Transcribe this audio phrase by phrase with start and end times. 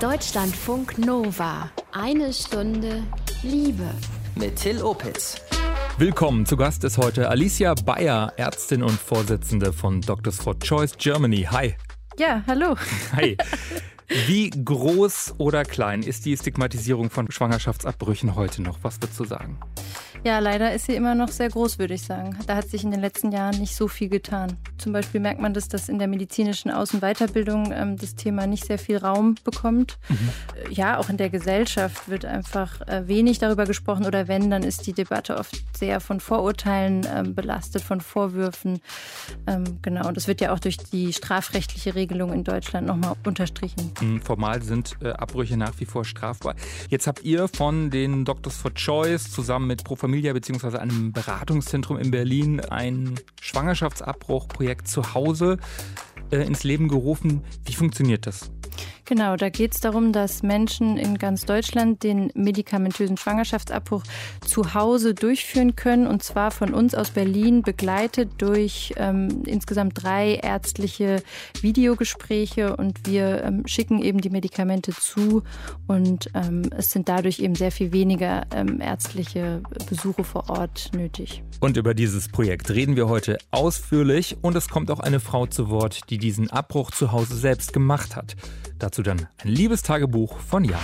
[0.00, 1.70] Deutschlandfunk Nova.
[1.90, 3.02] Eine Stunde
[3.42, 3.88] Liebe.
[4.34, 5.40] Mit Till Opitz.
[5.96, 6.44] Willkommen.
[6.44, 11.48] Zu Gast ist heute Alicia Bayer, Ärztin und Vorsitzende von Doctors for Choice Germany.
[11.50, 11.76] Hi.
[12.18, 12.76] Ja, hallo.
[13.16, 13.38] Hi.
[14.26, 18.80] Wie groß oder klein ist die Stigmatisierung von Schwangerschaftsabbrüchen heute noch?
[18.82, 19.58] Was würdest du sagen?
[20.26, 22.36] Ja, leider ist sie immer noch sehr groß, würde ich sagen.
[22.48, 24.56] Da hat sich in den letzten Jahren nicht so viel getan.
[24.76, 28.48] Zum Beispiel merkt man das, dass in der medizinischen Aus- und Weiterbildung ähm, das Thema
[28.48, 29.98] nicht sehr viel Raum bekommt.
[30.08, 30.72] Mhm.
[30.72, 34.88] Ja, auch in der Gesellschaft wird einfach äh, wenig darüber gesprochen oder wenn, dann ist
[34.88, 38.80] die Debatte oft sehr von Vorurteilen ähm, belastet, von Vorwürfen.
[39.46, 43.92] Ähm, genau, und das wird ja auch durch die strafrechtliche Regelung in Deutschland nochmal unterstrichen.
[44.00, 46.56] Mhm, formal sind äh, Abbrüche nach wie vor strafbar.
[46.88, 50.78] Jetzt habt ihr von den Doctors for Choice zusammen mit Pro Familia Familia bzw.
[50.78, 55.58] einem Beratungszentrum in Berlin ein Schwangerschaftsabbruchprojekt zu Hause
[56.30, 57.42] äh, ins Leben gerufen.
[57.66, 58.50] Wie funktioniert das?
[59.08, 64.02] Genau, da geht es darum, dass Menschen in ganz Deutschland den medikamentösen Schwangerschaftsabbruch
[64.44, 70.34] zu Hause durchführen können und zwar von uns aus Berlin begleitet durch ähm, insgesamt drei
[70.34, 71.22] ärztliche
[71.60, 75.44] Videogespräche und wir ähm, schicken eben die Medikamente zu
[75.86, 81.44] und ähm, es sind dadurch eben sehr viel weniger ähm, ärztliche Besuche vor Ort nötig.
[81.60, 85.70] Und über dieses Projekt reden wir heute ausführlich und es kommt auch eine Frau zu
[85.70, 88.34] Wort, die diesen Abbruch zu Hause selbst gemacht hat.
[88.78, 90.78] Dazu dann ein Liebestagebuch von Jan.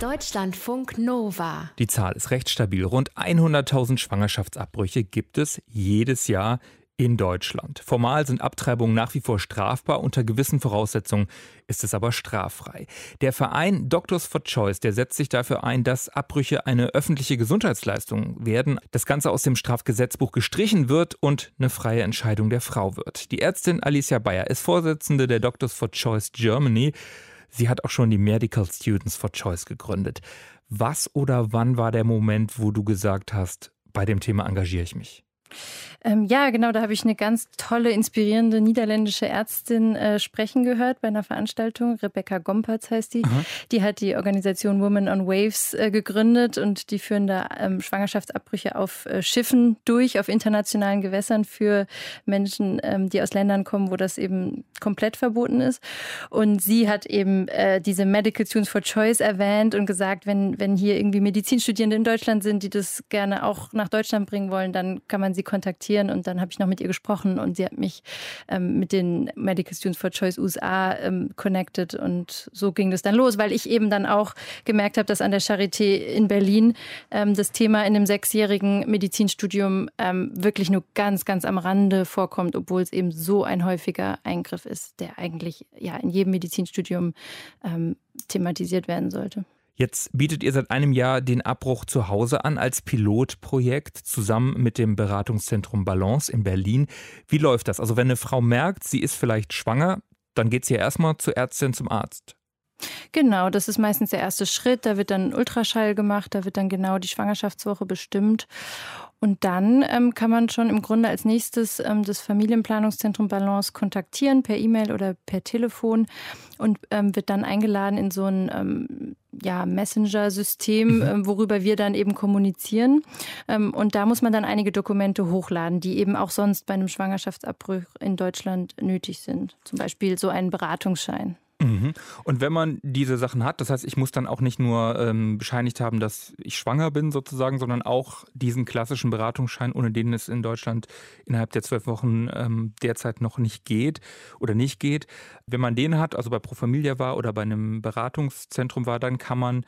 [0.00, 1.70] Deutschlandfunk Nova.
[1.78, 2.84] Die Zahl ist recht stabil.
[2.84, 6.60] Rund 100.000 Schwangerschaftsabbrüche gibt es jedes Jahr
[6.98, 7.78] in Deutschland.
[7.78, 11.28] Formal sind Abtreibungen nach wie vor strafbar, unter gewissen Voraussetzungen
[11.68, 12.86] ist es aber straffrei.
[13.20, 18.44] Der Verein Doctors for Choice, der setzt sich dafür ein, dass Abbrüche eine öffentliche Gesundheitsleistung
[18.44, 23.30] werden, das Ganze aus dem Strafgesetzbuch gestrichen wird und eine freie Entscheidung der Frau wird.
[23.30, 26.92] Die Ärztin Alicia Bayer ist Vorsitzende der Doctors for Choice Germany.
[27.48, 30.20] Sie hat auch schon die Medical Students for Choice gegründet.
[30.68, 34.96] Was oder wann war der Moment, wo du gesagt hast, bei dem Thema engagiere ich
[34.96, 35.24] mich?
[36.04, 41.00] Ähm, ja, genau, da habe ich eine ganz tolle, inspirierende niederländische Ärztin äh, sprechen gehört
[41.00, 41.96] bei einer Veranstaltung.
[42.00, 43.24] Rebecca Gompertz heißt die.
[43.24, 43.44] Aha.
[43.72, 48.76] Die hat die Organisation Women on Waves äh, gegründet und die führen da ähm, Schwangerschaftsabbrüche
[48.76, 51.86] auf äh, Schiffen durch, auf internationalen Gewässern für
[52.26, 55.82] Menschen, ähm, die aus Ländern kommen, wo das eben komplett verboten ist.
[56.30, 60.76] Und sie hat eben äh, diese Medical Tunes for Choice erwähnt und gesagt, wenn, wenn
[60.76, 65.00] hier irgendwie Medizinstudierende in Deutschland sind, die das gerne auch nach Deutschland bringen wollen, dann
[65.08, 66.10] kann man sie kontaktieren.
[66.10, 68.02] Und dann habe ich noch mit ihr gesprochen und sie hat mich
[68.48, 71.94] ähm, mit den Medical Students for Choice USA ähm, connected.
[71.94, 74.34] Und so ging das dann los, weil ich eben dann auch
[74.64, 76.74] gemerkt habe, dass an der Charité in Berlin
[77.10, 82.56] ähm, das Thema in dem sechsjährigen Medizinstudium ähm, wirklich nur ganz, ganz am Rande vorkommt,
[82.56, 87.14] obwohl es eben so ein häufiger Eingriff ist, der eigentlich ja in jedem Medizinstudium
[87.64, 87.96] ähm,
[88.26, 89.44] thematisiert werden sollte.
[89.78, 94.76] Jetzt bietet ihr seit einem Jahr den Abbruch zu Hause an als Pilotprojekt zusammen mit
[94.76, 96.88] dem Beratungszentrum Balance in Berlin.
[97.28, 97.78] Wie läuft das?
[97.78, 100.02] Also wenn eine Frau merkt, sie ist vielleicht schwanger,
[100.34, 102.37] dann geht sie ja erstmal zur Ärztin, zum Arzt.
[103.12, 104.86] Genau, das ist meistens der erste Schritt.
[104.86, 108.46] Da wird dann Ultraschall gemacht, da wird dann genau die Schwangerschaftswoche bestimmt.
[109.20, 114.44] Und dann ähm, kann man schon im Grunde als nächstes ähm, das Familienplanungszentrum Balance kontaktieren,
[114.44, 116.06] per E-Mail oder per Telefon
[116.58, 121.02] und ähm, wird dann eingeladen in so ein ähm, ja, Messenger-System.
[121.02, 123.02] Ähm, worüber wir dann eben kommunizieren.
[123.48, 126.88] Ähm, und da muss man dann einige Dokumente hochladen, die eben auch sonst bei einem
[126.88, 129.56] Schwangerschaftsabbruch in Deutschland nötig sind.
[129.64, 131.36] Zum Beispiel so einen Beratungsschein.
[131.60, 131.92] Mhm.
[132.22, 135.38] Und wenn man diese Sachen hat, das heißt, ich muss dann auch nicht nur ähm,
[135.38, 140.28] bescheinigt haben, dass ich schwanger bin sozusagen, sondern auch diesen klassischen Beratungsschein, ohne den es
[140.28, 140.86] in Deutschland
[141.26, 144.00] innerhalb der zwölf Wochen ähm, derzeit noch nicht geht
[144.38, 145.06] oder nicht geht.
[145.46, 149.18] Wenn man den hat, also bei Pro Familia war oder bei einem Beratungszentrum war, dann
[149.18, 149.66] kann man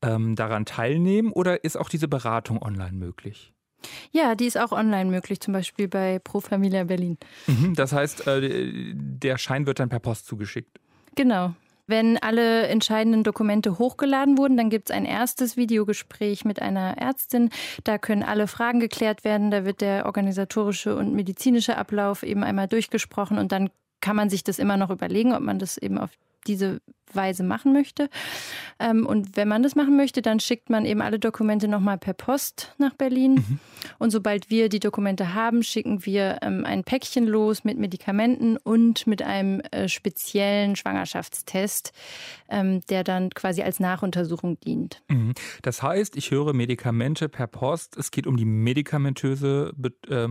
[0.00, 3.52] ähm, daran teilnehmen oder ist auch diese Beratung online möglich?
[4.12, 7.18] Ja, die ist auch online möglich, zum Beispiel bei Pro Familia Berlin.
[7.48, 10.78] Mhm, das heißt, äh, der Schein wird dann per Post zugeschickt.
[11.14, 11.54] Genau.
[11.86, 17.50] Wenn alle entscheidenden Dokumente hochgeladen wurden, dann gibt es ein erstes Videogespräch mit einer Ärztin.
[17.84, 19.50] Da können alle Fragen geklärt werden.
[19.50, 23.70] Da wird der organisatorische und medizinische Ablauf eben einmal durchgesprochen und dann
[24.00, 26.10] kann man sich das immer noch überlegen, ob man das eben auf
[26.46, 26.80] diese
[27.14, 28.08] Weise machen möchte.
[28.78, 32.14] Ähm, und wenn man das machen möchte, dann schickt man eben alle Dokumente nochmal per
[32.14, 33.34] Post nach Berlin.
[33.34, 33.58] Mhm.
[33.98, 39.06] Und sobald wir die Dokumente haben, schicken wir ähm, ein Päckchen los mit Medikamenten und
[39.06, 41.92] mit einem äh, speziellen Schwangerschaftstest,
[42.48, 45.02] ähm, der dann quasi als Nachuntersuchung dient.
[45.08, 45.34] Mhm.
[45.62, 47.96] Das heißt, ich höre Medikamente per Post.
[47.96, 49.72] Es geht um die medikamentöse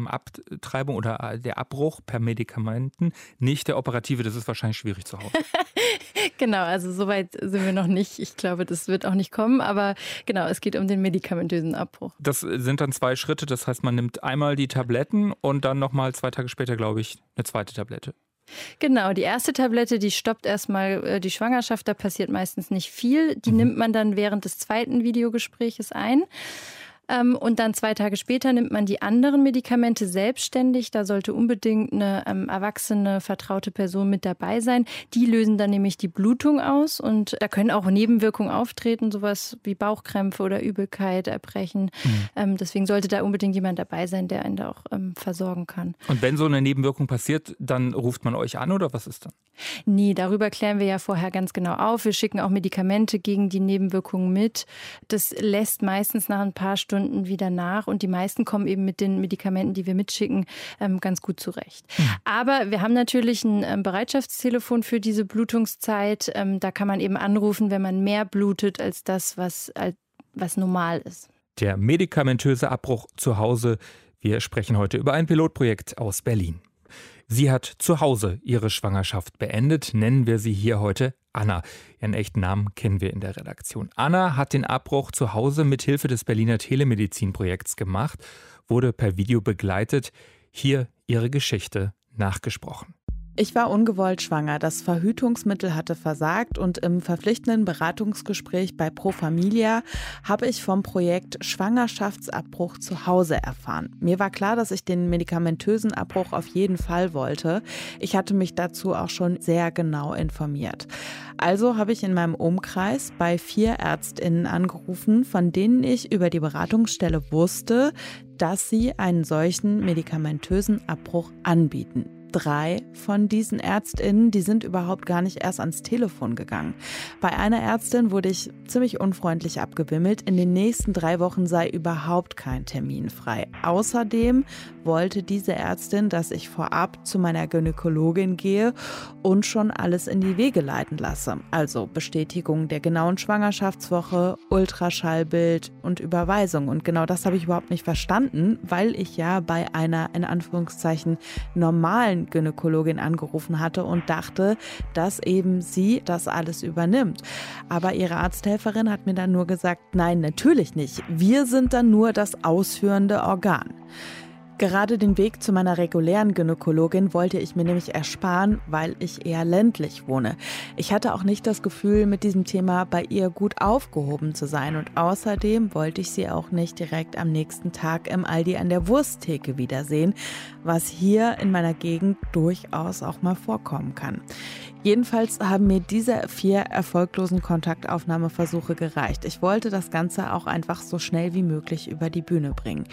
[0.06, 4.24] Abtreibung oder äh, der Abbruch per Medikamenten, nicht der operative.
[4.24, 5.32] Das ist wahrscheinlich schwierig zu Hause.
[6.42, 8.18] Genau, also soweit sind wir noch nicht.
[8.18, 9.94] Ich glaube, das wird auch nicht kommen, aber
[10.26, 12.14] genau, es geht um den medikamentösen Abbruch.
[12.18, 16.16] Das sind dann zwei Schritte, das heißt, man nimmt einmal die Tabletten und dann nochmal
[16.16, 18.16] zwei Tage später, glaube ich, eine zweite Tablette.
[18.80, 23.36] Genau, die erste Tablette, die stoppt erstmal äh, die Schwangerschaft, da passiert meistens nicht viel.
[23.36, 23.58] Die mhm.
[23.58, 26.24] nimmt man dann während des zweiten Videogespräches ein.
[27.12, 30.92] Ähm, und dann zwei Tage später nimmt man die anderen Medikamente selbstständig.
[30.92, 34.86] Da sollte unbedingt eine ähm, erwachsene, vertraute Person mit dabei sein.
[35.14, 39.76] Die lösen dann nämlich die Blutung aus und da können auch Nebenwirkungen auftreten, sowas wie
[39.76, 41.92] Bauchkrämpfe oder Übelkeit, Erbrechen.
[42.04, 42.30] Mhm.
[42.36, 45.96] Ähm, deswegen sollte da unbedingt jemand dabei sein, der einen da auch ähm, versorgen kann.
[46.08, 49.34] Und wenn so eine Nebenwirkung passiert, dann ruft man euch an oder was ist dann?
[49.86, 52.06] Nee, darüber klären wir ja vorher ganz genau auf.
[52.06, 54.66] Wir schicken auch Medikamente gegen die Nebenwirkungen mit.
[55.10, 58.86] Das lässt meistens nach ein paar Stunden Stunden wieder nach und die meisten kommen eben
[58.86, 60.46] mit den Medikamenten, die wir mitschicken,
[60.80, 61.86] ähm, ganz gut zurecht.
[61.98, 62.10] Mhm.
[62.24, 66.32] Aber wir haben natürlich ein ähm, Bereitschaftstelefon für diese Blutungszeit.
[66.36, 69.72] Ähm, da kann man eben anrufen, wenn man mehr blutet als das, was,
[70.34, 71.30] was normal ist.
[71.60, 73.78] Der medikamentöse Abbruch zu Hause.
[74.20, 76.62] Wir sprechen heute über ein Pilotprojekt aus Berlin.
[77.28, 81.62] Sie hat zu Hause ihre Schwangerschaft beendet, nennen wir sie hier heute Anna.
[82.00, 83.90] Ihren echten Namen kennen wir in der Redaktion.
[83.96, 88.20] Anna hat den Abbruch zu Hause mit Hilfe des Berliner Telemedizinprojekts gemacht,
[88.68, 90.12] wurde per Video begleitet.
[90.52, 92.94] Hier ihre Geschichte nachgesprochen.
[93.38, 94.60] Ich war ungewollt schwanger.
[94.60, 99.84] Das Verhütungsmittel hatte versagt und im verpflichtenden Beratungsgespräch bei Pro Familia
[100.24, 103.96] habe ich vom Projekt Schwangerschaftsabbruch zu Hause erfahren.
[104.02, 107.64] Mir war klar, dass ich den medikamentösen Abbruch auf jeden Fall wollte.
[108.00, 110.88] Ich hatte mich dazu auch schon sehr genau informiert.
[111.38, 116.42] Also habe ich in meinem Umkreis bei vier Ärztinnen angerufen, von denen ich über die
[116.42, 117.94] Beratungsstelle wusste,
[118.38, 125.22] dass sie einen solchen medikamentösen Abbruch anbieten drei von diesen Ärztinnen, die sind überhaupt gar
[125.22, 126.74] nicht erst ans Telefon gegangen.
[127.20, 130.22] Bei einer Ärztin wurde ich ziemlich unfreundlich abgewimmelt.
[130.24, 133.48] In den nächsten drei Wochen sei überhaupt kein Termin frei.
[133.64, 134.46] Außerdem
[134.84, 138.74] wollte diese Ärztin, dass ich vorab zu meiner Gynäkologin gehe
[139.22, 141.38] und schon alles in die Wege leiten lasse.
[141.52, 146.68] Also Bestätigung der genauen Schwangerschaftswoche, Ultraschallbild und Überweisung.
[146.68, 151.18] Und genau das habe ich überhaupt nicht verstanden, weil ich ja bei einer in Anführungszeichen
[151.56, 154.58] normalen Gynäkologin angerufen hatte und dachte,
[154.94, 157.22] dass eben sie das alles übernimmt.
[157.70, 161.04] Aber ihre Arzthelferin hat mir dann nur gesagt, nein, natürlich nicht.
[161.10, 163.74] Wir sind dann nur das ausführende Organ.
[164.62, 169.44] Gerade den Weg zu meiner regulären Gynäkologin wollte ich mir nämlich ersparen, weil ich eher
[169.44, 170.38] ländlich wohne.
[170.76, 174.76] Ich hatte auch nicht das Gefühl, mit diesem Thema bei ihr gut aufgehoben zu sein
[174.76, 178.88] und außerdem wollte ich sie auch nicht direkt am nächsten Tag im Aldi an der
[178.88, 180.14] Wursttheke wiedersehen,
[180.64, 184.22] was hier in meiner Gegend durchaus auch mal vorkommen kann.
[184.84, 189.26] Jedenfalls haben mir diese vier erfolglosen Kontaktaufnahmeversuche gereicht.
[189.26, 192.86] Ich wollte das Ganze auch einfach so schnell wie möglich über die Bühne bringen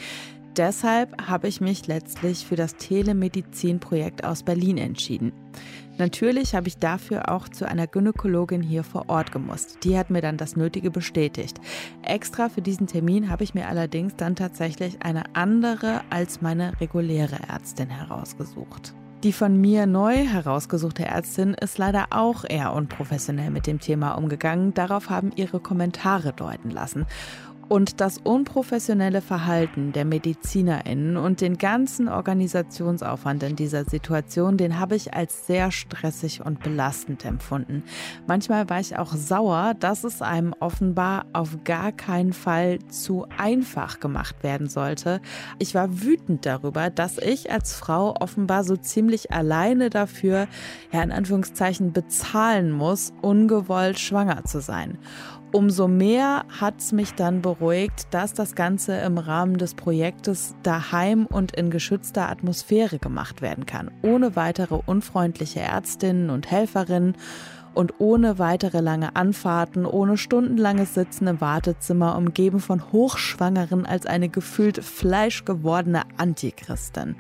[0.59, 5.33] deshalb habe ich mich letztlich für das Telemedizin-Projekt aus Berlin entschieden.
[5.97, 9.79] Natürlich habe ich dafür auch zu einer Gynäkologin hier vor Ort gemusst.
[9.83, 11.61] Die hat mir dann das Nötige bestätigt.
[12.03, 17.39] Extra für diesen Termin habe ich mir allerdings dann tatsächlich eine andere als meine reguläre
[17.49, 18.95] Ärztin herausgesucht.
[19.25, 24.75] Die von mir neu herausgesuchte Ärztin ist leider auch eher unprofessionell mit dem Thema umgegangen.
[24.75, 27.05] Darauf haben ihre Kommentare deuten lassen.
[27.69, 34.97] Und das unprofessionelle Verhalten der MedizinerInnen und den ganzen Organisationsaufwand in dieser Situation, den habe
[34.97, 37.83] ich als sehr stressig und belastend empfunden.
[38.27, 44.01] Manchmal war ich auch sauer, dass es einem offenbar auf gar keinen Fall zu einfach
[44.01, 45.21] gemacht werden sollte.
[45.59, 50.49] Ich war wütend darüber, dass ich als Frau offenbar so ziemlich alleine dafür,
[50.91, 54.97] ja in Anführungszeichen, bezahlen muss, ungewollt schwanger zu sein.
[55.51, 61.25] Umso mehr hat es mich dann beruhigt, dass das Ganze im Rahmen des Projektes daheim
[61.25, 67.17] und in geschützter Atmosphäre gemacht werden kann, ohne weitere unfreundliche Ärztinnen und Helferinnen
[67.73, 74.29] und ohne weitere lange Anfahrten, ohne stundenlanges Sitzen im Wartezimmer, umgeben von Hochschwangeren als eine
[74.29, 77.17] gefühlt fleischgewordene Antichristin.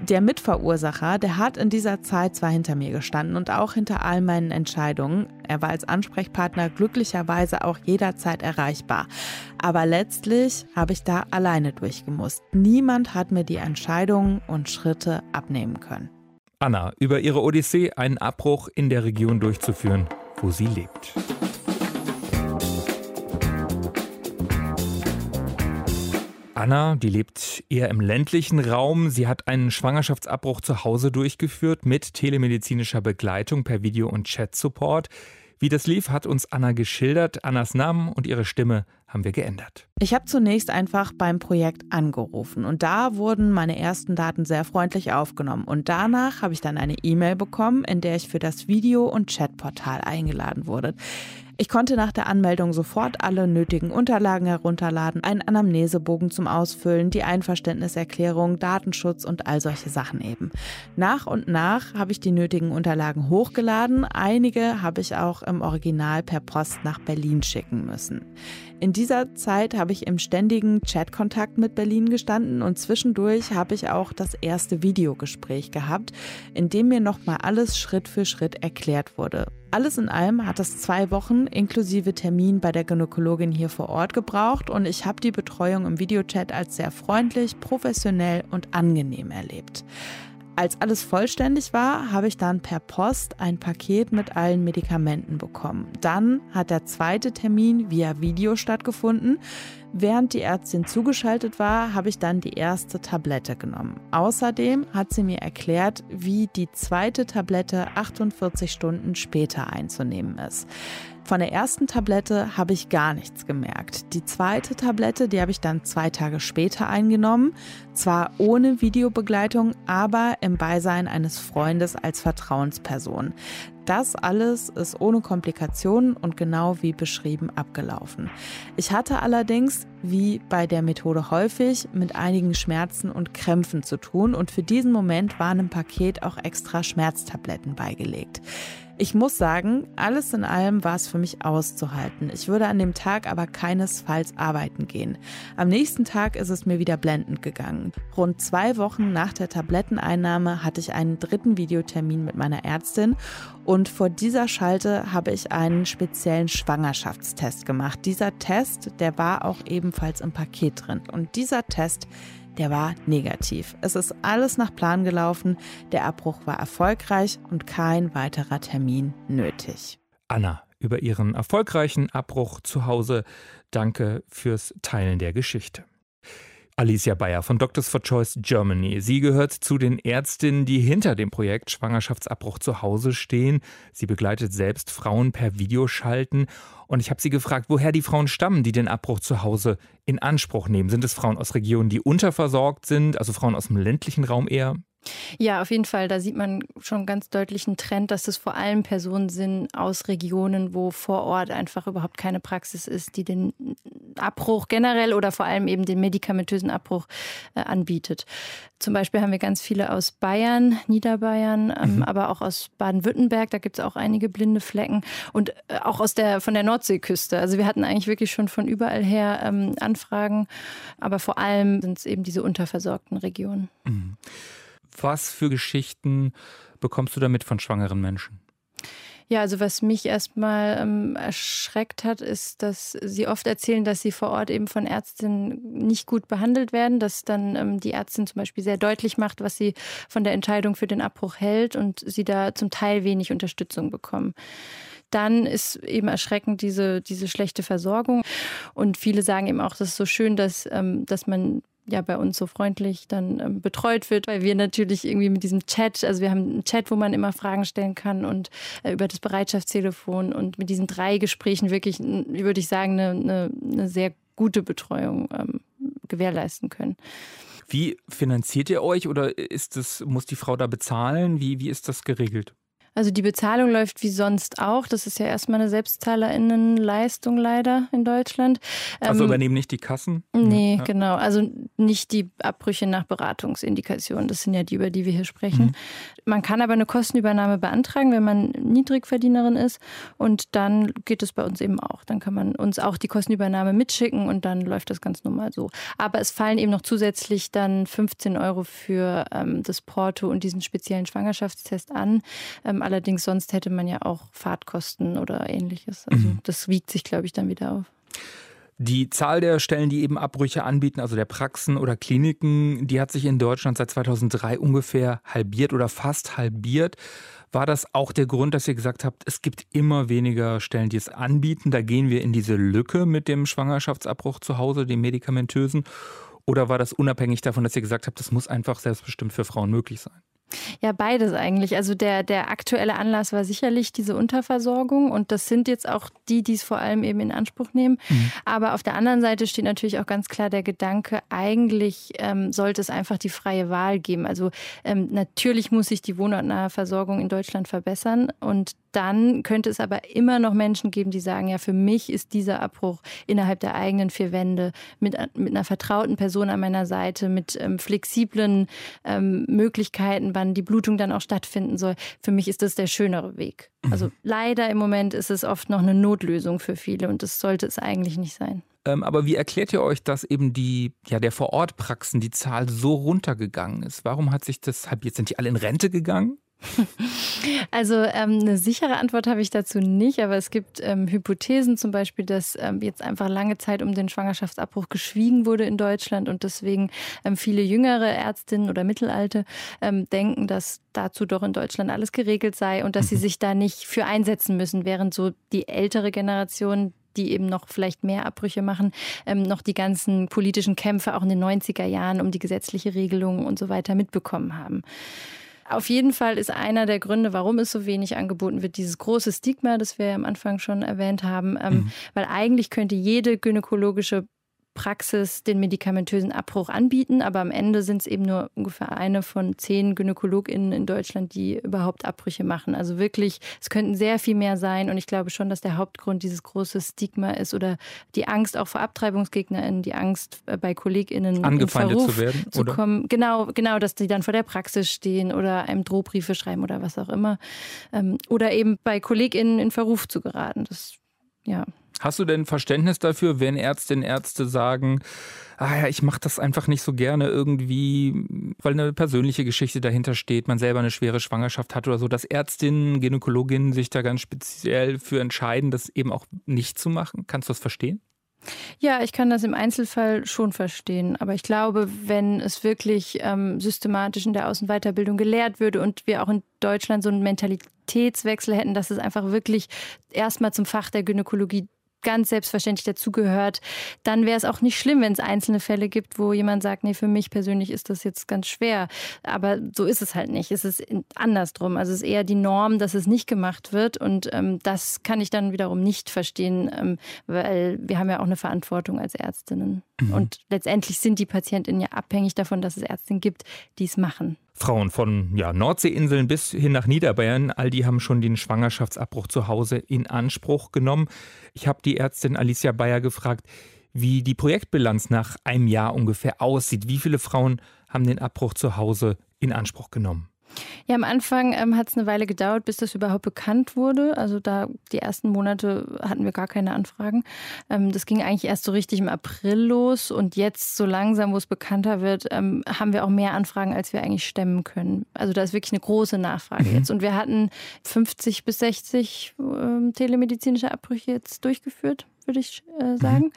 [0.00, 4.20] Der Mitverursacher, der hat in dieser Zeit zwar hinter mir gestanden und auch hinter all
[4.20, 5.26] meinen Entscheidungen.
[5.48, 9.08] Er war als Ansprechpartner glücklicherweise auch jederzeit erreichbar.
[9.58, 12.42] Aber letztlich habe ich da alleine durchgemusst.
[12.52, 16.10] Niemand hat mir die Entscheidungen und Schritte abnehmen können.
[16.58, 20.06] Anna, über ihre Odyssee einen Abbruch in der Region durchzuführen,
[20.40, 21.14] wo sie lebt.
[26.56, 29.10] Anna, die lebt eher im ländlichen Raum.
[29.10, 35.08] Sie hat einen Schwangerschaftsabbruch zu Hause durchgeführt mit telemedizinischer Begleitung per Video- und Chat-Support.
[35.58, 37.44] Wie das lief, hat uns Anna geschildert.
[37.44, 39.86] Annas Namen und ihre Stimme haben wir geändert.
[40.00, 45.12] Ich habe zunächst einfach beim Projekt angerufen und da wurden meine ersten Daten sehr freundlich
[45.12, 45.64] aufgenommen.
[45.64, 49.28] Und danach habe ich dann eine E-Mail bekommen, in der ich für das Video- und
[49.28, 50.94] Chatportal eingeladen wurde.
[51.58, 57.22] Ich konnte nach der Anmeldung sofort alle nötigen Unterlagen herunterladen, einen Anamnesebogen zum Ausfüllen, die
[57.22, 60.50] Einverständniserklärung, Datenschutz und all solche Sachen eben.
[60.96, 64.04] Nach und nach habe ich die nötigen Unterlagen hochgeladen.
[64.04, 68.26] Einige habe ich auch im Original per Post nach Berlin schicken müssen.
[68.78, 73.88] In dieser Zeit habe ich im ständigen Chatkontakt mit Berlin gestanden und zwischendurch habe ich
[73.88, 76.12] auch das erste Videogespräch gehabt,
[76.52, 79.46] in dem mir nochmal alles Schritt für Schritt erklärt wurde.
[79.70, 84.12] Alles in allem hat es zwei Wochen inklusive Termin bei der Gynäkologin hier vor Ort
[84.12, 89.84] gebraucht und ich habe die Betreuung im Videochat als sehr freundlich, professionell und angenehm erlebt.
[90.58, 95.86] Als alles vollständig war, habe ich dann per Post ein Paket mit allen Medikamenten bekommen.
[96.00, 99.38] Dann hat der zweite Termin via Video stattgefunden.
[99.92, 104.00] Während die Ärztin zugeschaltet war, habe ich dann die erste Tablette genommen.
[104.12, 110.66] Außerdem hat sie mir erklärt, wie die zweite Tablette 48 Stunden später einzunehmen ist.
[111.26, 114.14] Von der ersten Tablette habe ich gar nichts gemerkt.
[114.14, 117.52] Die zweite Tablette, die habe ich dann zwei Tage später eingenommen.
[117.94, 123.34] Zwar ohne Videobegleitung, aber im Beisein eines Freundes als Vertrauensperson.
[123.86, 128.30] Das alles ist ohne Komplikationen und genau wie beschrieben abgelaufen.
[128.76, 134.32] Ich hatte allerdings, wie bei der Methode häufig, mit einigen Schmerzen und Krämpfen zu tun
[134.32, 138.40] und für diesen Moment waren im Paket auch extra Schmerztabletten beigelegt.
[138.98, 142.30] Ich muss sagen, alles in allem war es für mich auszuhalten.
[142.32, 145.18] Ich würde an dem Tag aber keinesfalls arbeiten gehen.
[145.54, 147.92] Am nächsten Tag ist es mir wieder blendend gegangen.
[148.16, 153.16] Rund zwei Wochen nach der Tabletteneinnahme hatte ich einen dritten Videotermin mit meiner Ärztin
[153.66, 157.98] und vor dieser Schalte habe ich einen speziellen Schwangerschaftstest gemacht.
[158.06, 161.02] Dieser Test, der war auch ebenfalls im Paket drin.
[161.12, 162.08] Und dieser Test,
[162.58, 163.76] der war negativ.
[163.80, 165.56] Es ist alles nach Plan gelaufen,
[165.92, 169.98] der Abbruch war erfolgreich und kein weiterer Termin nötig.
[170.28, 173.24] Anna, über ihren erfolgreichen Abbruch zu Hause,
[173.70, 175.84] danke fürs Teilen der Geschichte.
[176.78, 179.00] Alicia Bayer von Doctors for Choice Germany.
[179.00, 183.60] Sie gehört zu den Ärztinnen, die hinter dem Projekt Schwangerschaftsabbruch zu Hause stehen.
[183.94, 186.48] Sie begleitet selbst Frauen per Videoschalten.
[186.86, 190.18] Und ich habe sie gefragt, woher die Frauen stammen, die den Abbruch zu Hause in
[190.18, 190.88] Anspruch nehmen.
[190.88, 194.74] Sind es Frauen aus Regionen, die unterversorgt sind, also Frauen aus dem ländlichen Raum eher?
[195.38, 196.08] Ja, auf jeden Fall.
[196.08, 200.08] Da sieht man schon ganz deutlich einen Trend, dass es vor allem Personen sind aus
[200.08, 203.52] Regionen, wo vor Ort einfach überhaupt keine Praxis ist, die den
[204.18, 207.06] Abbruch generell oder vor allem eben den medikamentösen Abbruch
[207.54, 208.26] äh, anbietet.
[208.78, 212.02] Zum Beispiel haben wir ganz viele aus Bayern, Niederbayern, ähm, mhm.
[212.02, 213.50] aber auch aus Baden-Württemberg.
[213.50, 217.38] Da gibt es auch einige blinde Flecken und äh, auch aus der von der Nordseeküste.
[217.38, 220.46] Also wir hatten eigentlich wirklich schon von überall her ähm, Anfragen,
[221.00, 223.68] aber vor allem sind es eben diese unterversorgten Regionen.
[223.84, 224.16] Mhm.
[225.00, 226.32] Was für Geschichten
[226.80, 228.40] bekommst du damit von schwangeren Menschen?
[229.28, 234.12] Ja, also was mich erstmal ähm, erschreckt hat, ist, dass sie oft erzählen, dass sie
[234.12, 238.38] vor Ort eben von Ärztinnen nicht gut behandelt werden, dass dann ähm, die Ärztin zum
[238.38, 239.74] Beispiel sehr deutlich macht, was sie
[240.08, 244.34] von der Entscheidung für den Abbruch hält und sie da zum Teil wenig Unterstützung bekommen
[245.10, 248.22] dann ist eben erschreckend diese, diese schlechte Versorgung.
[248.74, 252.16] Und viele sagen eben auch, das ist so schön, dass, ähm, dass man ja bei
[252.16, 256.20] uns so freundlich dann ähm, betreut wird, weil wir natürlich irgendwie mit diesem Chat, also
[256.20, 258.50] wir haben einen Chat, wo man immer Fragen stellen kann und
[258.82, 263.88] äh, über das Bereitschaftstelefon und mit diesen drei Gesprächen wirklich, würde ich sagen, eine, eine,
[263.88, 265.60] sehr gute Betreuung ähm,
[266.08, 266.96] gewährleisten können.
[267.68, 271.40] Wie finanziert ihr euch oder ist das, muss die Frau da bezahlen?
[271.40, 272.54] Wie, wie ist das geregelt?
[272.96, 274.86] Also die Bezahlung läuft wie sonst auch.
[274.86, 278.58] Das ist ja erstmal eine Selbstzahlerinnenleistung leider in Deutschland.
[279.00, 280.24] Also ähm, übernehmen nicht die Kassen?
[280.34, 280.84] Nee, ja.
[280.84, 281.16] genau.
[281.16, 284.28] Also nicht die Abbrüche nach Beratungsindikationen.
[284.28, 285.66] Das sind ja die, über die wir hier sprechen.
[285.66, 285.72] Mhm.
[286.24, 289.78] Man kann aber eine Kostenübernahme beantragen, wenn man Niedrigverdienerin ist.
[290.16, 292.02] Und dann geht es bei uns eben auch.
[292.04, 295.68] Dann kann man uns auch die Kostenübernahme mitschicken und dann läuft das ganz normal so.
[295.98, 300.62] Aber es fallen eben noch zusätzlich dann 15 Euro für ähm, das Porto und diesen
[300.62, 302.22] speziellen Schwangerschaftstest an.
[302.64, 306.06] Ähm, allerdings sonst hätte man ja auch Fahrtkosten oder ähnliches.
[306.08, 306.38] Also mhm.
[306.44, 307.84] das wiegt sich, glaube ich, dann wieder auf.
[308.78, 313.10] Die Zahl der Stellen, die eben Abbrüche anbieten, also der Praxen oder Kliniken, die hat
[313.10, 316.96] sich in Deutschland seit 2003 ungefähr halbiert oder fast halbiert.
[317.52, 320.98] War das auch der Grund, dass ihr gesagt habt, es gibt immer weniger Stellen, die
[320.98, 321.70] es anbieten?
[321.70, 325.84] Da gehen wir in diese Lücke mit dem Schwangerschaftsabbruch zu Hause, dem medikamentösen.
[326.44, 329.70] Oder war das unabhängig davon, dass ihr gesagt habt, das muss einfach selbstbestimmt für Frauen
[329.70, 330.22] möglich sein?
[330.80, 331.76] Ja, beides eigentlich.
[331.76, 336.42] Also der, der aktuelle Anlass war sicherlich diese Unterversorgung und das sind jetzt auch die,
[336.42, 337.98] die es vor allem eben in Anspruch nehmen.
[338.08, 338.32] Mhm.
[338.44, 342.80] Aber auf der anderen Seite steht natürlich auch ganz klar der Gedanke, eigentlich ähm, sollte
[342.80, 344.26] es einfach die freie Wahl geben.
[344.26, 344.50] Also
[344.84, 350.14] ähm, natürlich muss sich die wohnortnahe Versorgung in Deutschland verbessern und dann könnte es aber
[350.16, 354.08] immer noch Menschen geben, die sagen, ja, für mich ist dieser Abbruch innerhalb der eigenen
[354.08, 358.68] vier Wände mit, mit einer vertrauten Person an meiner Seite, mit ähm, flexiblen
[359.04, 361.94] ähm, Möglichkeiten, wann die Blutung dann auch stattfinden soll.
[362.22, 363.70] Für mich ist das der schönere Weg.
[363.84, 363.92] Mhm.
[363.92, 367.66] Also leider im Moment ist es oft noch eine Notlösung für viele und das sollte
[367.66, 368.62] es eigentlich nicht sein.
[368.86, 372.94] Ähm, aber wie erklärt ihr euch, dass eben die, ja, der Vorortpraxen, die Zahl so
[372.94, 374.04] runtergegangen ist?
[374.06, 376.38] Warum hat sich das, jetzt sind die alle in Rente gegangen?
[377.70, 381.90] Also ähm, eine sichere Antwort habe ich dazu nicht, aber es gibt ähm, Hypothesen zum
[381.90, 386.42] Beispiel, dass ähm, jetzt einfach lange Zeit um den Schwangerschaftsabbruch geschwiegen wurde in Deutschland und
[386.42, 386.90] deswegen
[387.24, 389.44] ähm, viele jüngere Ärztinnen oder Mittelalte
[389.80, 393.20] ähm, denken, dass dazu doch in Deutschland alles geregelt sei und dass sie mhm.
[393.20, 398.04] sich da nicht für einsetzen müssen, während so die ältere Generation die eben noch vielleicht
[398.04, 398.92] mehr Abbrüche machen,
[399.24, 403.46] ähm, noch die ganzen politischen Kämpfe auch in den 90er Jahren um die gesetzliche Regelung
[403.46, 404.82] und so weiter mitbekommen haben.
[405.68, 409.32] Auf jeden Fall ist einer der Gründe, warum es so wenig angeboten wird, dieses große
[409.32, 411.58] Stigma, das wir am Anfang schon erwähnt haben.
[411.60, 411.92] Ähm, mhm.
[412.14, 414.26] Weil eigentlich könnte jede gynäkologische
[414.76, 419.58] Praxis den medikamentösen Abbruch anbieten, aber am Ende sind es eben nur ungefähr eine von
[419.58, 422.76] zehn GynäkologInnen in Deutschland, die überhaupt Abbrüche machen.
[422.76, 426.22] Also wirklich, es könnten sehr viel mehr sein und ich glaube schon, dass der Hauptgrund
[426.22, 427.78] dieses große Stigma ist oder
[428.14, 432.74] die Angst auch vor AbtreibungsgegnerInnen, die Angst äh, bei KollegInnen angefeindet zu werden zu oder?
[432.74, 433.08] kommen.
[433.08, 436.98] Genau, genau, dass die dann vor der Praxis stehen oder einem Drohbriefe schreiben oder was
[436.98, 437.38] auch immer.
[437.92, 440.64] Ähm, oder eben bei KollegInnen in Verruf zu geraten.
[440.68, 440.94] Das,
[441.44, 441.64] ja.
[442.00, 445.00] Hast du denn Verständnis dafür, wenn Ärztinnen und Ärzte sagen,
[445.56, 448.14] ah ja, ich mache das einfach nicht so gerne irgendwie,
[448.62, 452.24] weil eine persönliche Geschichte dahinter steht, man selber eine schwere Schwangerschaft hat oder so, dass
[452.24, 457.24] Ärztinnen, Gynäkologinnen sich da ganz speziell für entscheiden, das eben auch nicht zu machen?
[457.26, 458.00] Kannst du das verstehen?
[458.78, 461.16] Ja, ich kann das im Einzelfall schon verstehen.
[461.16, 465.80] Aber ich glaube, wenn es wirklich ähm, systematisch in der Außen- und Weiterbildung gelehrt würde
[465.80, 469.66] und wir auch in Deutschland so einen Mentalitätswechsel hätten, dass es einfach wirklich
[470.10, 471.68] erstmal zum Fach der Gynäkologie
[472.06, 473.60] ganz selbstverständlich dazugehört,
[474.04, 476.94] dann wäre es auch nicht schlimm, wenn es einzelne Fälle gibt, wo jemand sagt, nee,
[476.94, 478.86] für mich persönlich ist das jetzt ganz schwer.
[479.24, 480.52] Aber so ist es halt nicht.
[480.52, 481.76] Es ist andersrum.
[481.76, 483.96] Also es ist eher die Norm, dass es nicht gemacht wird.
[483.96, 488.26] Und ähm, das kann ich dann wiederum nicht verstehen, ähm, weil wir haben ja auch
[488.26, 489.82] eine Verantwortung als Ärztinnen.
[490.00, 490.12] Mhm.
[490.12, 493.44] Und letztendlich sind die Patientinnen ja abhängig davon, dass es Ärztinnen gibt,
[493.78, 494.36] die es machen.
[494.54, 499.48] Frauen von ja, Nordseeinseln bis hin nach Niederbayern, all die haben schon den Schwangerschaftsabbruch zu
[499.48, 501.08] Hause in Anspruch genommen.
[501.52, 503.46] Ich habe die Ärztin Alicia Bayer gefragt,
[503.92, 506.88] wie die Projektbilanz nach einem Jahr ungefähr aussieht.
[506.88, 510.28] Wie viele Frauen haben den Abbruch zu Hause in Anspruch genommen?
[510.86, 514.16] Ja, am Anfang ähm, hat es eine Weile gedauert, bis das überhaupt bekannt wurde.
[514.16, 517.24] Also da die ersten Monate hatten wir gar keine Anfragen.
[517.70, 521.36] Ähm, das ging eigentlich erst so richtig im April los und jetzt so langsam, wo
[521.36, 525.06] es bekannter wird, ähm, haben wir auch mehr Anfragen, als wir eigentlich stemmen können.
[525.14, 526.76] Also da ist wirklich eine große Nachfrage mhm.
[526.76, 526.90] jetzt.
[526.90, 527.50] Und wir hatten
[527.84, 533.32] 50 bis 60 ähm, telemedizinische Abbrüche jetzt durchgeführt würde ich äh, sagen.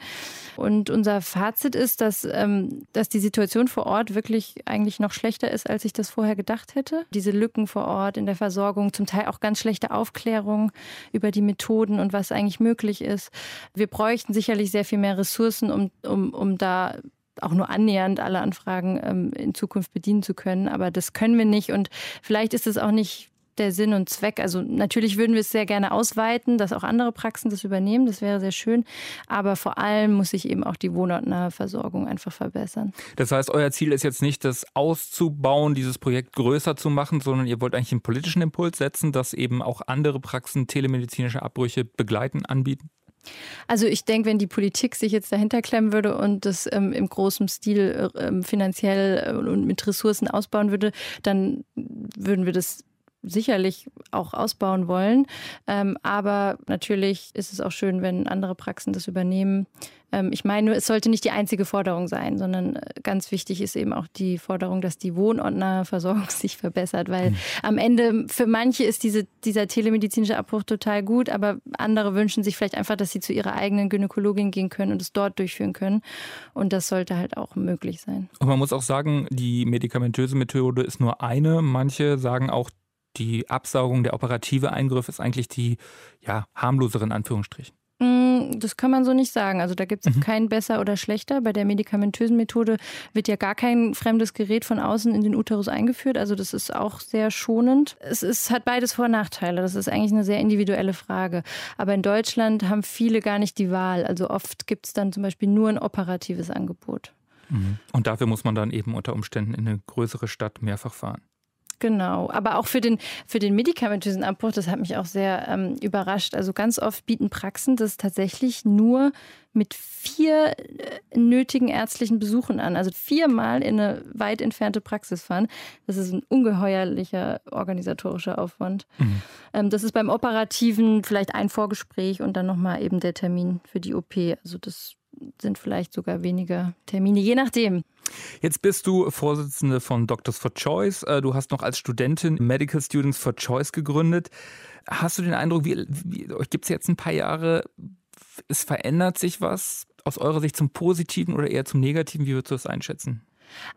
[0.56, 5.50] Und unser Fazit ist, dass, ähm, dass die Situation vor Ort wirklich eigentlich noch schlechter
[5.50, 7.06] ist, als ich das vorher gedacht hätte.
[7.14, 10.72] Diese Lücken vor Ort in der Versorgung, zum Teil auch ganz schlechte Aufklärung
[11.12, 13.30] über die Methoden und was eigentlich möglich ist.
[13.74, 16.96] Wir bräuchten sicherlich sehr viel mehr Ressourcen, um, um, um da
[17.40, 20.68] auch nur annähernd alle Anfragen ähm, in Zukunft bedienen zu können.
[20.68, 21.72] Aber das können wir nicht.
[21.72, 21.88] Und
[22.22, 23.29] vielleicht ist es auch nicht
[23.60, 24.40] der Sinn und Zweck.
[24.40, 28.06] Also natürlich würden wir es sehr gerne ausweiten, dass auch andere Praxen das übernehmen.
[28.06, 28.84] Das wäre sehr schön.
[29.28, 32.92] Aber vor allem muss sich eben auch die wohnortnahe Versorgung einfach verbessern.
[33.16, 37.46] Das heißt, euer Ziel ist jetzt nicht, das auszubauen, dieses Projekt größer zu machen, sondern
[37.46, 42.46] ihr wollt eigentlich einen politischen Impuls setzen, dass eben auch andere Praxen telemedizinische Abbrüche begleiten,
[42.46, 42.90] anbieten?
[43.66, 47.08] Also ich denke, wenn die Politik sich jetzt dahinter klemmen würde und das ähm, im
[47.08, 50.92] großen Stil ähm, finanziell und mit Ressourcen ausbauen würde,
[51.22, 52.84] dann würden wir das
[53.22, 55.26] sicherlich auch ausbauen wollen.
[55.66, 59.66] Ähm, aber natürlich ist es auch schön, wenn andere Praxen das übernehmen.
[60.12, 63.76] Ähm, ich meine, es sollte nicht die einzige Forderung sein, sondern äh, ganz wichtig ist
[63.76, 67.36] eben auch die Forderung, dass die wohnortnahe Versorgung sich verbessert, weil mhm.
[67.62, 72.56] am Ende für manche ist diese, dieser telemedizinische Abbruch total gut, aber andere wünschen sich
[72.56, 76.02] vielleicht einfach, dass sie zu ihrer eigenen Gynäkologin gehen können und es dort durchführen können.
[76.54, 78.28] Und das sollte halt auch möglich sein.
[78.40, 81.62] Und man muss auch sagen, die medikamentöse Methode ist nur eine.
[81.62, 82.70] Manche sagen auch,
[83.16, 85.76] die Absaugung, der operative Eingriff ist eigentlich die
[86.20, 87.74] ja, harmlosere in Anführungsstrichen.
[88.00, 89.60] Mm, das kann man so nicht sagen.
[89.60, 90.20] Also da gibt es mhm.
[90.20, 91.42] kein besser oder schlechter.
[91.42, 92.78] Bei der medikamentösen Methode
[93.12, 96.16] wird ja gar kein fremdes Gerät von außen in den Uterus eingeführt.
[96.16, 97.96] Also das ist auch sehr schonend.
[98.00, 99.60] Es ist, hat beides Vor- und Nachteile.
[99.60, 101.42] Das ist eigentlich eine sehr individuelle Frage.
[101.76, 104.06] Aber in Deutschland haben viele gar nicht die Wahl.
[104.06, 107.12] Also oft gibt es dann zum Beispiel nur ein operatives Angebot.
[107.50, 107.78] Mhm.
[107.92, 111.20] Und dafür muss man dann eben unter Umständen in eine größere Stadt mehrfach fahren.
[111.80, 115.76] Genau, aber auch für den, für den medikamentösen Abbruch, das hat mich auch sehr ähm,
[115.80, 116.34] überrascht.
[116.34, 119.12] Also ganz oft bieten Praxen das tatsächlich nur
[119.52, 122.76] mit vier äh, nötigen ärztlichen Besuchen an.
[122.76, 125.48] Also viermal in eine weit entfernte Praxis fahren.
[125.86, 128.86] Das ist ein ungeheuerlicher organisatorischer Aufwand.
[128.98, 129.22] Mhm.
[129.54, 133.80] Ähm, das ist beim Operativen vielleicht ein Vorgespräch und dann nochmal eben der Termin für
[133.80, 134.16] die OP.
[134.44, 134.96] Also das
[135.40, 137.82] sind vielleicht sogar weniger Termine, je nachdem.
[138.40, 141.02] Jetzt bist du Vorsitzende von Doctors for Choice.
[141.04, 144.30] Äh, du hast noch als Studentin Medical Students for Choice gegründet.
[144.88, 147.64] Hast du den Eindruck, wie, wie gibt es jetzt ein paar Jahre,
[148.48, 152.26] es verändert sich was aus eurer Sicht zum Positiven oder eher zum Negativen?
[152.26, 153.22] Wie würdest du das einschätzen?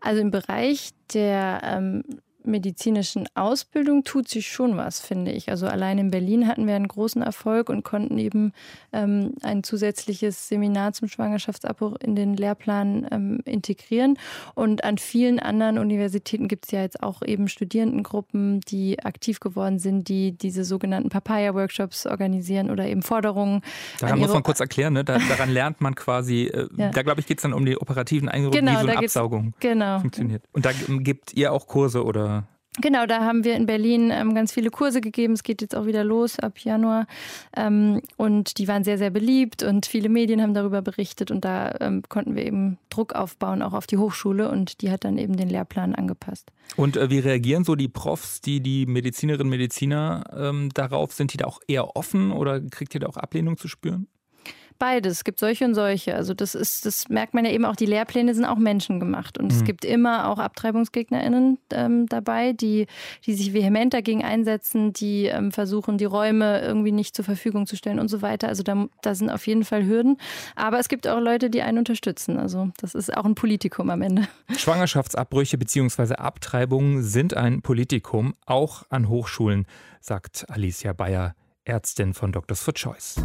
[0.00, 2.04] Also im Bereich der ähm,
[2.44, 5.50] medizinischen Ausbildung tut sich schon was, finde ich.
[5.50, 8.52] Also allein in Berlin hatten wir einen großen Erfolg und konnten eben
[8.92, 14.18] ähm, ein zusätzliches Seminar zum Schwangerschaftsabbruch in den Lehrplan ähm, integrieren.
[14.54, 19.78] Und an vielen anderen Universitäten gibt es ja jetzt auch eben Studierendengruppen, die aktiv geworden
[19.78, 23.62] sind, die diese sogenannten Papaya-Workshops organisieren oder eben Forderungen.
[24.00, 25.04] Daran muss man kurz erklären, ne?
[25.04, 26.90] da, daran lernt man quasi, äh, ja.
[26.90, 29.54] da glaube ich geht es dann um die operativen Eingriffe, genau, wie so eine Absaugung
[29.60, 30.00] genau.
[30.00, 30.42] funktioniert.
[30.52, 32.33] Und da gibt ihr auch Kurse oder
[32.80, 35.34] Genau, da haben wir in Berlin ähm, ganz viele Kurse gegeben.
[35.34, 37.06] Es geht jetzt auch wieder los ab Januar.
[37.56, 41.30] Ähm, und die waren sehr, sehr beliebt und viele Medien haben darüber berichtet.
[41.30, 44.50] Und da ähm, konnten wir eben Druck aufbauen, auch auf die Hochschule.
[44.50, 46.50] Und die hat dann eben den Lehrplan angepasst.
[46.76, 51.12] Und äh, wie reagieren so die Profs, die die Medizinerinnen und Mediziner ähm, darauf?
[51.12, 54.08] Sind die da auch eher offen oder kriegt ihr da auch Ablehnung zu spüren?
[54.84, 55.14] Beides.
[55.14, 56.14] Es gibt solche und solche.
[56.14, 59.38] Also das ist, das merkt man ja eben auch, die Lehrpläne sind auch menschengemacht.
[59.38, 59.56] Und mhm.
[59.56, 62.86] es gibt immer auch AbtreibungsgegnerInnen ähm, dabei, die,
[63.24, 67.76] die sich vehement dagegen einsetzen, die ähm, versuchen, die Räume irgendwie nicht zur Verfügung zu
[67.76, 68.48] stellen und so weiter.
[68.48, 70.18] Also da, da sind auf jeden Fall Hürden.
[70.54, 72.38] Aber es gibt auch Leute, die einen unterstützen.
[72.38, 74.28] Also das ist auch ein Politikum am Ende.
[74.54, 76.16] Schwangerschaftsabbrüche bzw.
[76.16, 79.64] Abtreibungen sind ein Politikum, auch an Hochschulen,
[80.02, 83.16] sagt Alicia Bayer, Ärztin von Doctors for Choice.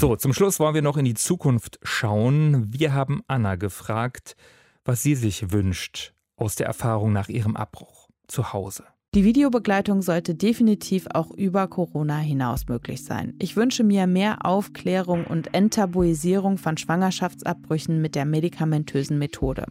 [0.00, 2.72] So, zum Schluss wollen wir noch in die Zukunft schauen.
[2.72, 4.34] Wir haben Anna gefragt,
[4.82, 8.84] was sie sich wünscht aus der Erfahrung nach ihrem Abbruch zu Hause.
[9.16, 13.34] Die Videobegleitung sollte definitiv auch über Corona hinaus möglich sein.
[13.40, 19.66] Ich wünsche mir mehr Aufklärung und Enttabuisierung von Schwangerschaftsabbrüchen mit der medikamentösen Methode.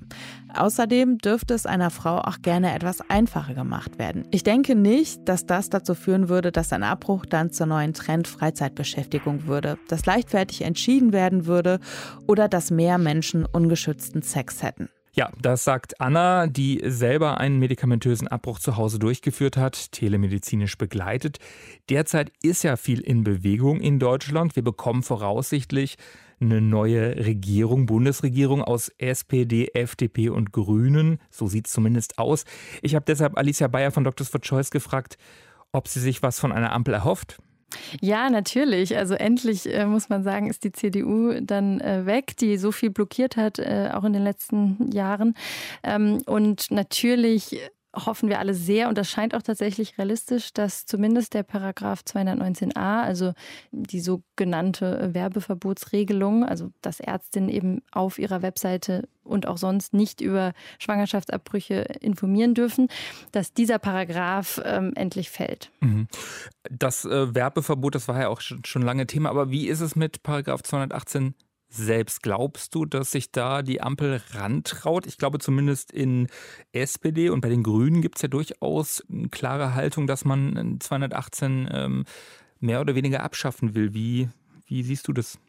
[0.53, 4.27] Außerdem dürfte es einer Frau auch gerne etwas einfacher gemacht werden.
[4.31, 8.27] Ich denke nicht, dass das dazu führen würde, dass ein Abbruch dann zur neuen Trend
[8.27, 11.79] Freizeitbeschäftigung würde, dass leichtfertig entschieden werden würde
[12.27, 14.89] oder dass mehr Menschen ungeschützten Sex hätten.
[15.13, 21.39] Ja, das sagt Anna, die selber einen medikamentösen Abbruch zu Hause durchgeführt hat, telemedizinisch begleitet.
[21.89, 24.55] Derzeit ist ja viel in Bewegung in Deutschland.
[24.55, 25.97] Wir bekommen voraussichtlich
[26.39, 31.19] eine neue Regierung, Bundesregierung aus SPD, FDP und Grünen.
[31.29, 32.45] So sieht es zumindest aus.
[32.81, 35.17] Ich habe deshalb Alicia Bayer von Doctors for Choice gefragt,
[35.71, 37.39] ob sie sich was von einer Ampel erhofft.
[38.01, 38.97] Ja, natürlich.
[38.97, 42.89] Also endlich äh, muss man sagen, ist die CDU dann äh, weg, die so viel
[42.89, 45.35] blockiert hat, äh, auch in den letzten Jahren.
[45.83, 47.59] Ähm, und natürlich
[47.95, 53.03] hoffen wir alle sehr, und das scheint auch tatsächlich realistisch, dass zumindest der Paragraph 219a,
[53.03, 53.33] also
[53.71, 60.53] die sogenannte Werbeverbotsregelung, also dass Ärztinnen eben auf ihrer Webseite und auch sonst nicht über
[60.79, 62.87] Schwangerschaftsabbrüche informieren dürfen,
[63.31, 65.71] dass dieser Paragraph ähm, endlich fällt.
[65.79, 66.07] Mhm.
[66.69, 69.95] Das äh, Werbeverbot, das war ja auch schon, schon lange Thema, aber wie ist es
[69.95, 71.33] mit Paragraph 218
[71.69, 72.23] selbst.
[72.23, 75.05] Glaubst du, dass sich da die Ampel rantraut?
[75.05, 76.27] Ich glaube zumindest in
[76.71, 81.69] SPD und bei den Grünen gibt es ja durchaus eine klare Haltung, dass man 218
[81.71, 82.05] ähm,
[82.59, 83.93] mehr oder weniger abschaffen will.
[83.93, 84.29] Wie,
[84.65, 85.39] wie siehst du das?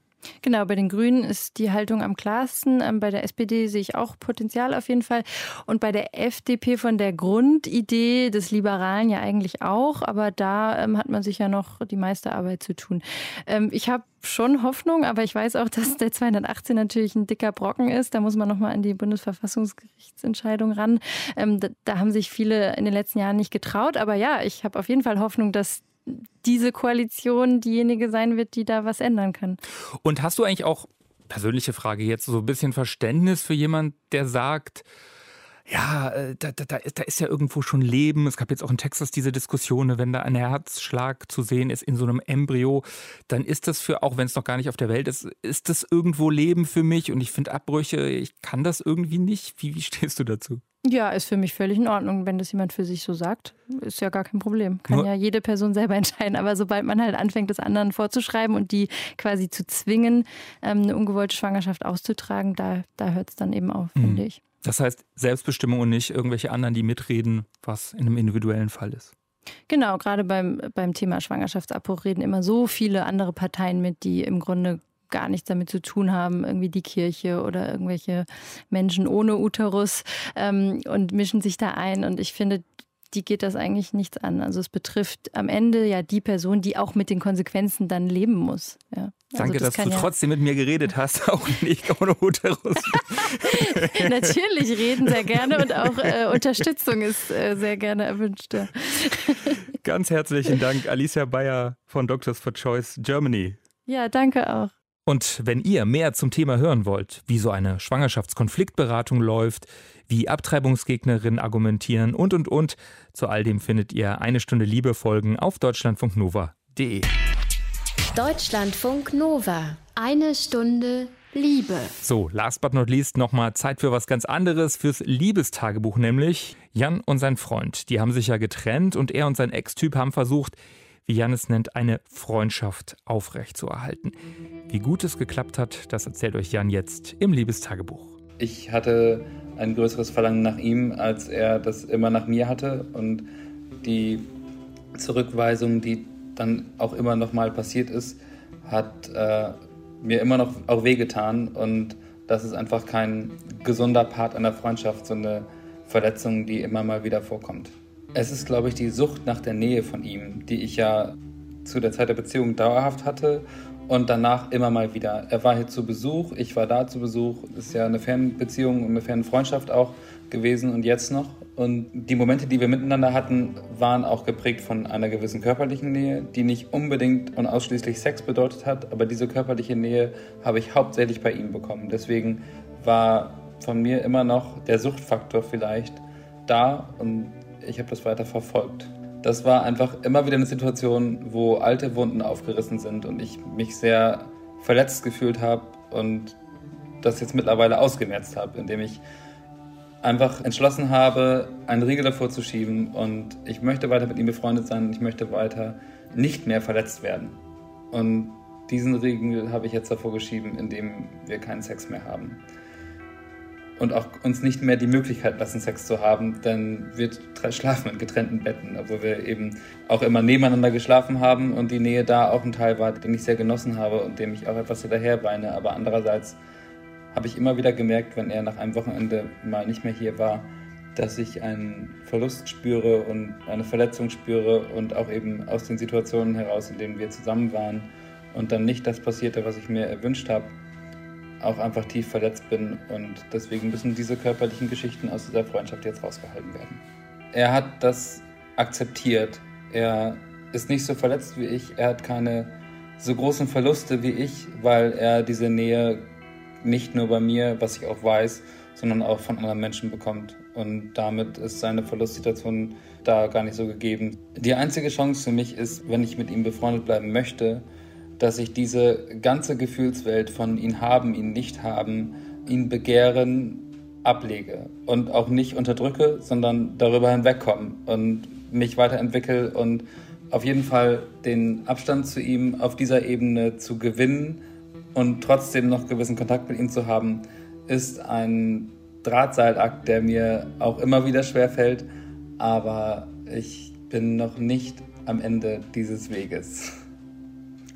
[0.42, 2.80] Genau, bei den Grünen ist die Haltung am klarsten.
[2.82, 5.22] Ähm, bei der SPD sehe ich auch Potenzial auf jeden Fall.
[5.66, 10.02] Und bei der FDP von der Grundidee des Liberalen ja eigentlich auch.
[10.02, 13.02] Aber da ähm, hat man sich ja noch die meiste Arbeit zu tun.
[13.46, 17.52] Ähm, ich habe schon Hoffnung, aber ich weiß auch, dass der 218 natürlich ein dicker
[17.52, 18.14] Brocken ist.
[18.14, 21.00] Da muss man nochmal an die Bundesverfassungsgerichtsentscheidung ran.
[21.36, 23.96] Da, da haben sich viele in den letzten Jahren nicht getraut.
[23.96, 25.82] Aber ja, ich habe auf jeden Fall Hoffnung, dass
[26.46, 29.56] diese Koalition diejenige sein wird, die da was ändern kann.
[30.02, 30.86] Und hast du eigentlich auch,
[31.28, 34.84] persönliche Frage jetzt, so ein bisschen Verständnis für jemand, der sagt,
[35.70, 38.26] ja, äh, da, da, da ist ja irgendwo schon Leben.
[38.26, 41.70] Es gab jetzt auch in Texas diese Diskussion, ne, wenn da ein Herzschlag zu sehen
[41.70, 42.82] ist in so einem Embryo,
[43.28, 45.68] dann ist das für, auch wenn es noch gar nicht auf der Welt ist, ist
[45.68, 49.62] das irgendwo Leben für mich und ich finde Abbrüche, ich kann das irgendwie nicht.
[49.62, 50.60] Wie, wie stehst du dazu?
[50.86, 53.54] Ja, ist für mich völlig in Ordnung, wenn das jemand für sich so sagt.
[53.82, 54.82] Ist ja gar kein Problem.
[54.82, 56.36] Kann Nur ja jede Person selber entscheiden.
[56.36, 58.88] Aber sobald man halt anfängt, das anderen vorzuschreiben und die
[59.18, 60.24] quasi zu zwingen,
[60.62, 64.00] ähm, eine ungewollte Schwangerschaft auszutragen, da, da hört es dann eben auf, mhm.
[64.00, 64.42] finde ich.
[64.62, 69.14] Das heißt Selbstbestimmung und nicht irgendwelche anderen, die mitreden, was in einem individuellen Fall ist.
[69.68, 74.38] Genau, gerade beim, beim Thema Schwangerschaftsabbruch reden immer so viele andere Parteien mit, die im
[74.38, 78.24] Grunde gar nichts damit zu tun haben, irgendwie die Kirche oder irgendwelche
[78.68, 80.04] Menschen ohne Uterus
[80.36, 82.04] ähm, und mischen sich da ein.
[82.04, 82.62] Und ich finde,
[83.14, 84.40] die geht das eigentlich nichts an.
[84.40, 88.34] Also es betrifft am Ende ja die Person, die auch mit den Konsequenzen dann leben
[88.34, 88.78] muss.
[88.94, 89.12] Ja.
[89.32, 92.76] Danke, also das dass du ja trotzdem mit mir geredet hast, auch nicht ohne Uterus.
[94.08, 98.54] Natürlich reden sehr gerne und auch äh, Unterstützung ist äh, sehr gerne erwünscht.
[99.82, 103.56] Ganz herzlichen Dank, Alicia Bayer von Doctors for Choice Germany.
[103.86, 104.79] Ja, danke auch.
[105.04, 109.66] Und wenn ihr mehr zum Thema hören wollt, wie so eine Schwangerschaftskonfliktberatung läuft,
[110.08, 112.76] wie Abtreibungsgegnerinnen argumentieren und und und,
[113.12, 117.00] zu all dem findet ihr eine Stunde Liebe Folgen auf deutschlandfunknova.de.
[118.16, 119.76] Deutschlandfunk Nova.
[119.94, 121.78] Eine Stunde Liebe.
[122.02, 126.56] So, last but not least nochmal Zeit für was ganz anderes, fürs Liebestagebuch nämlich.
[126.72, 130.10] Jan und sein Freund, die haben sich ja getrennt und er und sein Ex-Typ haben
[130.10, 130.56] versucht,
[131.10, 134.12] wie Jan es nennt, eine Freundschaft aufrechtzuerhalten.
[134.68, 138.06] Wie gut es geklappt hat, das erzählt euch Jan jetzt im Liebestagebuch.
[138.38, 139.24] Ich hatte
[139.56, 143.24] ein größeres Verlangen nach ihm, als er das immer nach mir hatte und
[143.84, 144.20] die
[144.98, 148.20] Zurückweisung, die dann auch immer noch mal passiert ist,
[148.68, 149.50] hat äh,
[150.00, 151.96] mir immer noch auch wehgetan und
[152.28, 153.32] das ist einfach kein
[153.64, 155.44] gesunder Part einer Freundschaft, so eine
[155.86, 157.68] Verletzung, die immer mal wieder vorkommt.
[158.12, 161.14] Es ist, glaube ich, die Sucht nach der Nähe von ihm, die ich ja
[161.64, 163.42] zu der Zeit der Beziehung dauerhaft hatte
[163.86, 165.26] und danach immer mal wieder.
[165.30, 167.36] Er war hier zu Besuch, ich war da zu Besuch.
[167.56, 169.94] Ist ja eine Fernbeziehung und eine Fernfreundschaft auch
[170.28, 171.28] gewesen und jetzt noch.
[171.54, 176.22] Und die Momente, die wir miteinander hatten, waren auch geprägt von einer gewissen körperlichen Nähe,
[176.22, 180.12] die nicht unbedingt und ausschließlich Sex bedeutet hat, aber diese körperliche Nähe
[180.44, 181.88] habe ich hauptsächlich bei ihm bekommen.
[181.90, 182.42] Deswegen
[182.82, 185.92] war von mir immer noch der Suchtfaktor vielleicht
[186.46, 187.32] da und
[187.66, 188.86] ich habe das weiter verfolgt
[189.22, 193.76] das war einfach immer wieder eine Situation, wo alte Wunden aufgerissen sind und ich mich
[193.76, 194.24] sehr
[194.62, 196.36] verletzt gefühlt habe und
[197.02, 199.00] das jetzt mittlerweile ausgemerzt habe, indem ich
[200.02, 204.66] einfach entschlossen habe, einen Riegel davor zu schieben und ich möchte weiter mit ihm befreundet
[204.66, 205.78] sein und ich möchte weiter
[206.14, 207.30] nicht mehr verletzt werden.
[207.90, 208.32] Und
[208.70, 212.38] diesen Riegel habe ich jetzt davor geschieben, indem wir keinen Sex mehr haben
[213.80, 217.98] und auch uns nicht mehr die Möglichkeit lassen, Sex zu haben, dann wird schlafen in
[217.98, 219.56] getrennten Betten, obwohl wir eben
[219.88, 223.22] auch immer nebeneinander geschlafen haben und die Nähe da auch ein Teil war, den ich
[223.22, 225.54] sehr genossen habe und dem ich auch etwas hinterher weine.
[225.54, 226.36] Aber andererseits
[227.14, 230.44] habe ich immer wieder gemerkt, wenn er nach einem Wochenende mal nicht mehr hier war,
[230.94, 236.34] dass ich einen Verlust spüre und eine Verletzung spüre und auch eben aus den Situationen
[236.34, 237.80] heraus, in denen wir zusammen waren
[238.34, 240.44] und dann nicht das passierte, was ich mir erwünscht habe
[241.42, 246.02] auch einfach tief verletzt bin und deswegen müssen diese körperlichen Geschichten aus dieser Freundschaft jetzt
[246.02, 246.80] rausgehalten werden.
[247.32, 248.22] Er hat das
[248.56, 249.40] akzeptiert.
[249.72, 250.16] Er
[250.52, 251.78] ist nicht so verletzt wie ich.
[251.78, 252.46] Er hat keine
[252.98, 255.98] so großen Verluste wie ich, weil er diese Nähe
[256.64, 258.42] nicht nur bei mir, was ich auch weiß,
[258.74, 260.36] sondern auch von anderen Menschen bekommt.
[260.54, 262.74] Und damit ist seine Verlustsituation
[263.04, 264.18] da gar nicht so gegeben.
[264.36, 267.62] Die einzige Chance für mich ist, wenn ich mit ihm befreundet bleiben möchte,
[268.20, 272.14] dass ich diese ganze Gefühlswelt von ihn haben, ihn nicht haben,
[272.46, 273.58] ihn begehren,
[274.04, 279.84] ablege und auch nicht unterdrücke, sondern darüber hinwegkomme und mich weiterentwickle und
[280.30, 284.42] auf jeden Fall den Abstand zu ihm auf dieser Ebene zu gewinnen
[284.94, 287.22] und trotzdem noch gewissen Kontakt mit ihm zu haben,
[287.66, 288.70] ist ein
[289.02, 291.84] Drahtseilakt, der mir auch immer wieder schwerfällt,
[292.38, 296.79] aber ich bin noch nicht am Ende dieses Weges.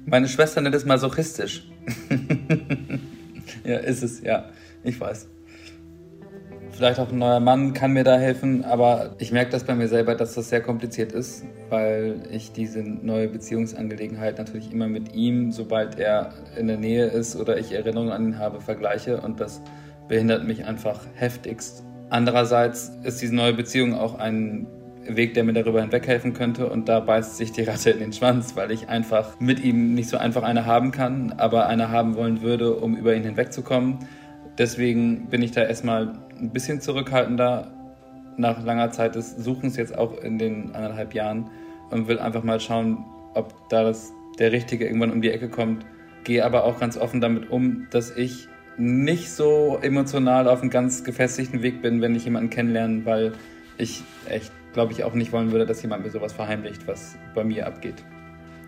[0.06, 1.66] Meine Schwester nennt es masochistisch.
[3.64, 4.50] ja, ist es, ja.
[4.82, 5.28] Ich weiß.
[6.72, 9.86] Vielleicht auch ein neuer Mann kann mir da helfen, aber ich merke das bei mir
[9.86, 15.52] selber, dass das sehr kompliziert ist, weil ich diese neue Beziehungsangelegenheit natürlich immer mit ihm,
[15.52, 19.62] sobald er in der Nähe ist oder ich Erinnerungen an ihn habe, vergleiche und das
[20.08, 21.84] behindert mich einfach heftigst.
[22.10, 24.66] Andererseits ist diese neue Beziehung auch ein
[25.06, 26.68] Weg, der mir darüber hinweghelfen könnte.
[26.68, 30.08] Und da beißt sich die Ratte in den Schwanz, weil ich einfach mit ihm nicht
[30.08, 33.98] so einfach eine haben kann, aber eine haben wollen würde, um über ihn hinwegzukommen.
[34.58, 37.72] Deswegen bin ich da erstmal ein bisschen zurückhaltender
[38.36, 41.50] nach langer Zeit des Suchens jetzt auch in den anderthalb Jahren
[41.90, 45.84] und will einfach mal schauen, ob da das, der Richtige irgendwann um die Ecke kommt.
[46.24, 51.04] Gehe aber auch ganz offen damit um, dass ich nicht so emotional auf einem ganz
[51.04, 53.32] gefestigten Weg bin, wenn ich jemanden kennenlerne, weil
[53.78, 57.44] ich echt, glaube ich, auch nicht wollen würde, dass jemand mir sowas verheimlicht, was bei
[57.44, 58.04] mir abgeht.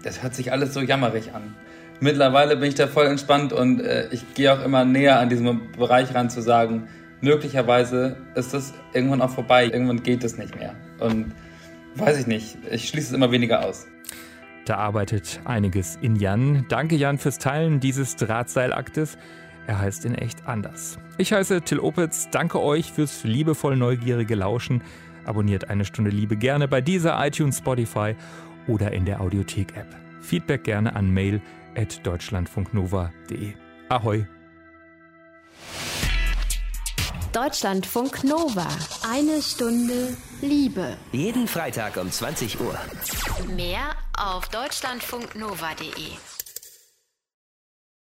[0.03, 1.55] Das hört sich alles so jammerig an.
[2.01, 5.73] Mittlerweile bin ich da voll entspannt und äh, ich gehe auch immer näher an diesem
[5.73, 6.89] Bereich ran zu sagen,
[7.21, 10.75] möglicherweise ist das irgendwann auch vorbei, irgendwann geht es nicht mehr.
[11.01, 11.35] Und
[11.95, 13.87] weiß ich nicht, ich schließe es immer weniger aus.
[14.67, 16.67] Da arbeitet einiges in Jan.
[16.69, 19.17] Danke Jan fürs Teilen dieses Drahtseilaktes.
[19.67, 20.99] Er heißt in echt anders.
[21.19, 22.29] Ich heiße Till Opitz.
[22.31, 24.83] Danke euch fürs liebevoll neugierige Lauschen.
[25.27, 28.15] Abonniert eine Stunde Liebe gerne bei dieser iTunes, Spotify
[28.67, 29.95] oder in der Audiothek-App.
[30.21, 31.41] Feedback gerne an mail
[31.77, 33.55] at deutschlandfunknova.de.
[33.89, 34.27] Ahoi!
[37.33, 38.67] Deutschlandfunk Nova.
[39.07, 40.97] Eine Stunde Liebe.
[41.13, 42.75] Jeden Freitag um 20 Uhr.
[43.55, 46.36] Mehr auf deutschlandfunknova.de.